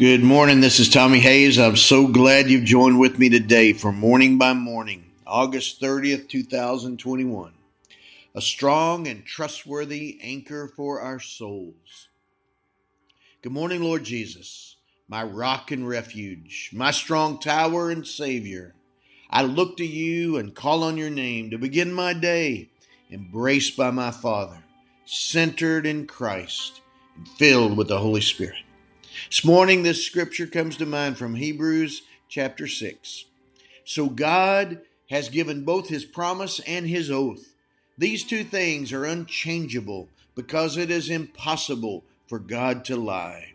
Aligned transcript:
Good 0.00 0.22
morning. 0.22 0.62
This 0.62 0.80
is 0.80 0.88
Tommy 0.88 1.20
Hayes. 1.20 1.58
I'm 1.58 1.76
so 1.76 2.06
glad 2.06 2.48
you've 2.48 2.64
joined 2.64 2.98
with 2.98 3.18
me 3.18 3.28
today 3.28 3.74
for 3.74 3.92
Morning 3.92 4.38
by 4.38 4.54
Morning, 4.54 5.04
August 5.26 5.78
30th, 5.78 6.26
2021. 6.26 7.52
A 8.34 8.40
strong 8.40 9.06
and 9.06 9.26
trustworthy 9.26 10.18
anchor 10.22 10.72
for 10.74 11.02
our 11.02 11.20
souls. 11.20 12.08
Good 13.42 13.52
morning, 13.52 13.82
Lord 13.82 14.04
Jesus, 14.04 14.76
my 15.06 15.22
rock 15.22 15.70
and 15.70 15.86
refuge, 15.86 16.70
my 16.72 16.92
strong 16.92 17.38
tower 17.38 17.90
and 17.90 18.06
Savior. 18.06 18.74
I 19.28 19.42
look 19.42 19.76
to 19.76 19.86
you 19.86 20.38
and 20.38 20.54
call 20.54 20.82
on 20.82 20.96
your 20.96 21.10
name 21.10 21.50
to 21.50 21.58
begin 21.58 21.92
my 21.92 22.14
day, 22.14 22.70
embraced 23.12 23.76
by 23.76 23.90
my 23.90 24.12
Father, 24.12 24.64
centered 25.04 25.84
in 25.84 26.06
Christ, 26.06 26.80
and 27.18 27.28
filled 27.28 27.76
with 27.76 27.88
the 27.88 27.98
Holy 27.98 28.22
Spirit. 28.22 28.64
This 29.28 29.44
morning, 29.44 29.82
this 29.82 30.04
scripture 30.04 30.46
comes 30.46 30.76
to 30.78 30.86
mind 30.86 31.18
from 31.18 31.34
Hebrews 31.34 32.02
chapter 32.28 32.66
6. 32.66 33.26
So 33.84 34.08
God 34.08 34.80
has 35.10 35.28
given 35.28 35.64
both 35.64 35.88
his 35.88 36.04
promise 36.04 36.60
and 36.60 36.86
his 36.86 37.10
oath. 37.10 37.54
These 37.98 38.24
two 38.24 38.44
things 38.44 38.92
are 38.92 39.04
unchangeable 39.04 40.08
because 40.34 40.76
it 40.76 40.90
is 40.90 41.10
impossible 41.10 42.02
for 42.26 42.38
God 42.38 42.84
to 42.86 42.96
lie. 42.96 43.52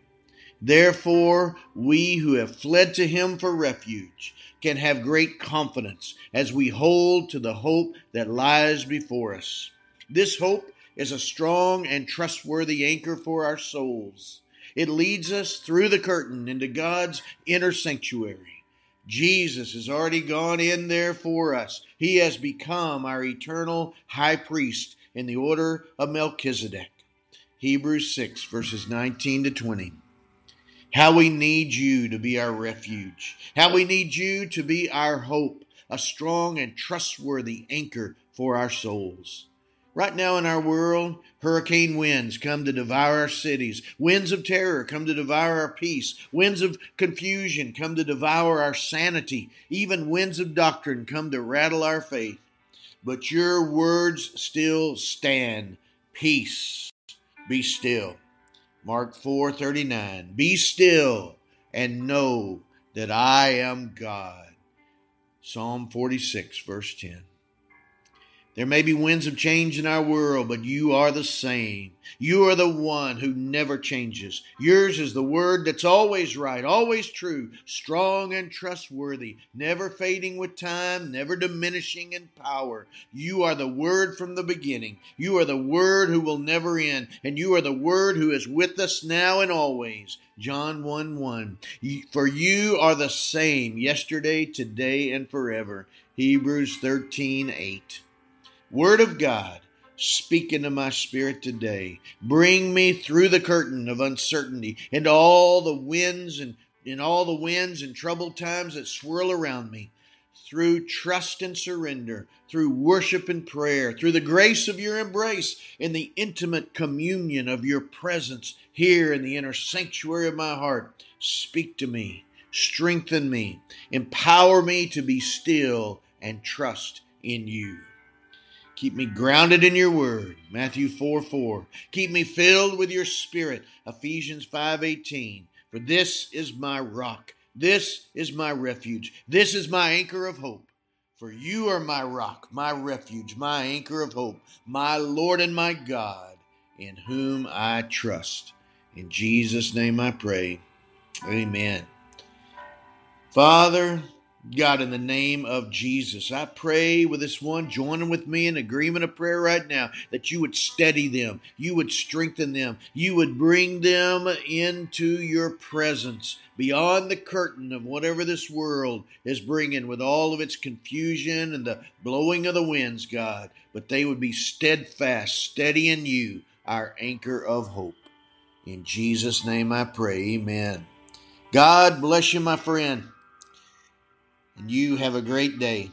Therefore, 0.62 1.56
we 1.74 2.16
who 2.16 2.34
have 2.34 2.56
fled 2.56 2.94
to 2.94 3.06
him 3.06 3.36
for 3.36 3.54
refuge 3.54 4.34
can 4.62 4.76
have 4.76 5.02
great 5.02 5.38
confidence 5.38 6.14
as 6.32 6.52
we 6.52 6.68
hold 6.68 7.28
to 7.30 7.38
the 7.38 7.54
hope 7.54 7.94
that 8.12 8.30
lies 8.30 8.84
before 8.84 9.34
us. 9.34 9.70
This 10.08 10.38
hope 10.38 10.70
is 10.94 11.12
a 11.12 11.18
strong 11.18 11.86
and 11.86 12.08
trustworthy 12.08 12.84
anchor 12.86 13.16
for 13.16 13.44
our 13.44 13.58
souls. 13.58 14.40
It 14.76 14.90
leads 14.90 15.32
us 15.32 15.56
through 15.56 15.88
the 15.88 15.98
curtain 15.98 16.48
into 16.48 16.68
God's 16.68 17.22
inner 17.46 17.72
sanctuary. 17.72 18.64
Jesus 19.06 19.72
has 19.72 19.88
already 19.88 20.20
gone 20.20 20.60
in 20.60 20.88
there 20.88 21.14
for 21.14 21.54
us. 21.54 21.80
He 21.96 22.16
has 22.16 22.36
become 22.36 23.06
our 23.06 23.24
eternal 23.24 23.94
high 24.08 24.36
priest 24.36 24.96
in 25.14 25.26
the 25.26 25.36
order 25.36 25.86
of 25.98 26.10
Melchizedek. 26.10 26.90
Hebrews 27.58 28.14
6, 28.14 28.44
verses 28.44 28.86
19 28.88 29.44
to 29.44 29.50
20. 29.50 29.92
How 30.92 31.12
we 31.16 31.30
need 31.30 31.72
you 31.72 32.08
to 32.10 32.18
be 32.18 32.38
our 32.38 32.52
refuge. 32.52 33.36
How 33.56 33.72
we 33.72 33.84
need 33.84 34.14
you 34.14 34.46
to 34.50 34.62
be 34.62 34.90
our 34.90 35.18
hope, 35.20 35.64
a 35.88 35.98
strong 35.98 36.58
and 36.58 36.76
trustworthy 36.76 37.66
anchor 37.70 38.16
for 38.32 38.56
our 38.56 38.70
souls. 38.70 39.46
Right 39.96 40.14
now 40.14 40.36
in 40.36 40.44
our 40.44 40.60
world, 40.60 41.20
hurricane 41.38 41.96
winds 41.96 42.36
come 42.36 42.66
to 42.66 42.72
devour 42.72 43.20
our 43.20 43.30
cities. 43.30 43.80
Winds 43.98 44.30
of 44.30 44.44
terror 44.44 44.84
come 44.84 45.06
to 45.06 45.14
devour 45.14 45.58
our 45.58 45.72
peace. 45.72 46.16
Winds 46.30 46.60
of 46.60 46.76
confusion 46.98 47.72
come 47.72 47.96
to 47.96 48.04
devour 48.04 48.60
our 48.60 48.74
sanity. 48.74 49.48
Even 49.70 50.10
winds 50.10 50.38
of 50.38 50.54
doctrine 50.54 51.06
come 51.06 51.30
to 51.30 51.40
rattle 51.40 51.82
our 51.82 52.02
faith. 52.02 52.38
But 53.02 53.30
your 53.30 53.64
words 53.64 54.38
still 54.38 54.96
stand. 54.96 55.78
Peace, 56.12 56.92
be 57.48 57.62
still. 57.62 58.18
Mark 58.84 59.16
4:39. 59.16 60.36
Be 60.36 60.56
still 60.56 61.36
and 61.72 62.06
know 62.06 62.60
that 62.92 63.10
I 63.10 63.60
am 63.60 63.94
God. 63.98 64.56
Psalm 65.40 65.88
46 65.88 66.58
verse 66.66 66.94
10. 66.94 67.22
There 68.56 68.64
may 68.64 68.80
be 68.80 68.94
winds 68.94 69.26
of 69.26 69.36
change 69.36 69.78
in 69.78 69.86
our 69.86 70.00
world, 70.00 70.48
but 70.48 70.64
you 70.64 70.90
are 70.94 71.12
the 71.12 71.24
same. 71.24 71.92
You 72.18 72.48
are 72.48 72.54
the 72.54 72.70
one 72.70 73.18
who 73.18 73.34
never 73.34 73.76
changes. 73.76 74.42
Yours 74.58 74.98
is 74.98 75.12
the 75.12 75.22
word 75.22 75.66
that's 75.66 75.84
always 75.84 76.38
right, 76.38 76.64
always 76.64 77.06
true, 77.08 77.50
strong 77.66 78.32
and 78.32 78.50
trustworthy, 78.50 79.36
never 79.52 79.90
fading 79.90 80.38
with 80.38 80.56
time, 80.56 81.12
never 81.12 81.36
diminishing 81.36 82.14
in 82.14 82.30
power. 82.34 82.86
You 83.12 83.42
are 83.42 83.54
the 83.54 83.68
word 83.68 84.16
from 84.16 84.36
the 84.36 84.42
beginning. 84.42 85.00
You 85.18 85.36
are 85.36 85.44
the 85.44 85.58
word 85.58 86.08
who 86.08 86.22
will 86.22 86.38
never 86.38 86.78
end, 86.78 87.08
and 87.22 87.36
you 87.36 87.54
are 87.56 87.60
the 87.60 87.74
word 87.74 88.16
who 88.16 88.30
is 88.30 88.48
with 88.48 88.80
us 88.80 89.04
now 89.04 89.40
and 89.40 89.52
always. 89.52 90.16
John 90.38 90.82
1 90.82 91.18
1. 91.18 91.58
For 92.10 92.26
you 92.26 92.78
are 92.80 92.94
the 92.94 93.10
same 93.10 93.76
yesterday, 93.76 94.46
today, 94.46 95.12
and 95.12 95.28
forever. 95.28 95.86
Hebrews 96.16 96.78
13 96.78 97.50
8. 97.54 98.00
Word 98.70 99.00
of 99.00 99.16
God, 99.16 99.60
speak 99.96 100.52
into 100.52 100.70
my 100.70 100.90
spirit 100.90 101.40
today. 101.40 102.00
Bring 102.20 102.74
me 102.74 102.92
through 102.92 103.28
the 103.28 103.38
curtain 103.38 103.88
of 103.88 104.00
uncertainty 104.00 104.76
and 104.90 105.06
all 105.06 105.60
the 105.60 105.74
winds 105.74 106.40
and 106.40 106.56
in 106.84 106.98
all 107.00 107.24
the 107.24 107.34
winds 107.34 107.80
and 107.82 107.94
troubled 107.94 108.36
times 108.36 108.74
that 108.74 108.88
swirl 108.88 109.30
around 109.30 109.70
me. 109.70 109.90
Through 110.48 110.86
trust 110.86 111.42
and 111.42 111.56
surrender, 111.56 112.26
through 112.48 112.70
worship 112.70 113.28
and 113.28 113.46
prayer, 113.46 113.92
through 113.92 114.12
the 114.12 114.20
grace 114.20 114.68
of 114.68 114.80
your 114.80 114.98
embrace, 114.98 115.56
in 115.78 115.92
the 115.92 116.12
intimate 116.16 116.74
communion 116.74 117.48
of 117.48 117.64
your 117.64 117.80
presence 117.80 118.54
here 118.72 119.12
in 119.12 119.22
the 119.22 119.36
inner 119.36 119.52
sanctuary 119.52 120.28
of 120.28 120.34
my 120.34 120.54
heart, 120.54 121.04
speak 121.18 121.76
to 121.78 121.86
me, 121.86 122.24
strengthen 122.52 123.30
me, 123.30 123.60
empower 123.90 124.60
me 124.60 124.86
to 124.88 125.02
be 125.02 125.18
still 125.18 126.00
and 126.20 126.44
trust 126.44 127.00
in 127.22 127.48
you. 127.48 127.78
Keep 128.76 128.94
me 128.94 129.06
grounded 129.06 129.64
in 129.64 129.74
your 129.74 129.90
word. 129.90 130.36
Matthew 130.50 130.88
4 130.88 131.22
4. 131.22 131.66
Keep 131.92 132.10
me 132.10 132.24
filled 132.24 132.78
with 132.78 132.90
your 132.90 133.06
spirit. 133.06 133.64
Ephesians 133.86 134.44
5 134.44 134.84
18. 134.84 135.48
For 135.70 135.78
this 135.78 136.28
is 136.32 136.54
my 136.54 136.80
rock. 136.80 137.34
This 137.54 138.08
is 138.14 138.32
my 138.32 138.52
refuge. 138.52 139.24
This 139.26 139.54
is 139.54 139.68
my 139.68 139.90
anchor 139.92 140.26
of 140.26 140.36
hope. 140.36 140.70
For 141.16 141.32
you 141.32 141.68
are 141.68 141.80
my 141.80 142.02
rock, 142.02 142.48
my 142.50 142.72
refuge, 142.72 143.36
my 143.36 143.62
anchor 143.62 144.02
of 144.02 144.12
hope, 144.12 144.38
my 144.66 144.98
Lord 144.98 145.40
and 145.40 145.54
my 145.54 145.72
God, 145.72 146.36
in 146.78 146.94
whom 146.96 147.48
I 147.50 147.82
trust. 147.88 148.52
In 148.94 149.08
Jesus' 149.08 149.74
name 149.74 149.98
I 149.98 150.10
pray. 150.10 150.60
Amen. 151.26 151.86
Father, 153.30 154.02
God, 154.54 154.80
in 154.80 154.90
the 154.90 154.98
name 154.98 155.44
of 155.44 155.70
Jesus, 155.70 156.30
I 156.30 156.44
pray 156.44 157.04
with 157.04 157.18
this 157.18 157.42
one, 157.42 157.68
joining 157.68 158.08
with 158.08 158.28
me 158.28 158.46
in 158.46 158.56
agreement 158.56 159.02
of 159.02 159.16
prayer 159.16 159.40
right 159.40 159.66
now, 159.66 159.90
that 160.12 160.30
you 160.30 160.40
would 160.40 160.54
steady 160.54 161.08
them, 161.08 161.40
you 161.56 161.74
would 161.74 161.90
strengthen 161.90 162.52
them, 162.52 162.78
you 162.94 163.16
would 163.16 163.38
bring 163.38 163.80
them 163.80 164.28
into 164.48 165.20
your 165.20 165.50
presence 165.50 166.38
beyond 166.56 167.10
the 167.10 167.16
curtain 167.16 167.72
of 167.72 167.84
whatever 167.84 168.24
this 168.24 168.48
world 168.48 169.02
is 169.24 169.40
bringing 169.40 169.88
with 169.88 170.00
all 170.00 170.32
of 170.32 170.40
its 170.40 170.54
confusion 170.54 171.52
and 171.52 171.64
the 171.64 171.80
blowing 172.04 172.46
of 172.46 172.54
the 172.54 172.62
winds, 172.62 173.06
God. 173.06 173.50
But 173.72 173.88
they 173.88 174.04
would 174.04 174.20
be 174.20 174.32
steadfast, 174.32 175.34
steady 175.42 175.88
in 175.88 176.06
you, 176.06 176.42
our 176.64 176.94
anchor 177.00 177.44
of 177.44 177.68
hope. 177.68 177.96
In 178.64 178.84
Jesus' 178.84 179.44
name 179.44 179.72
I 179.72 179.84
pray, 179.84 180.34
amen. 180.34 180.86
God 181.52 182.00
bless 182.00 182.32
you, 182.32 182.40
my 182.40 182.56
friend 182.56 183.08
and 184.56 184.70
you 184.70 184.96
have 184.96 185.14
a 185.14 185.22
great 185.22 185.58
day. 185.58 185.90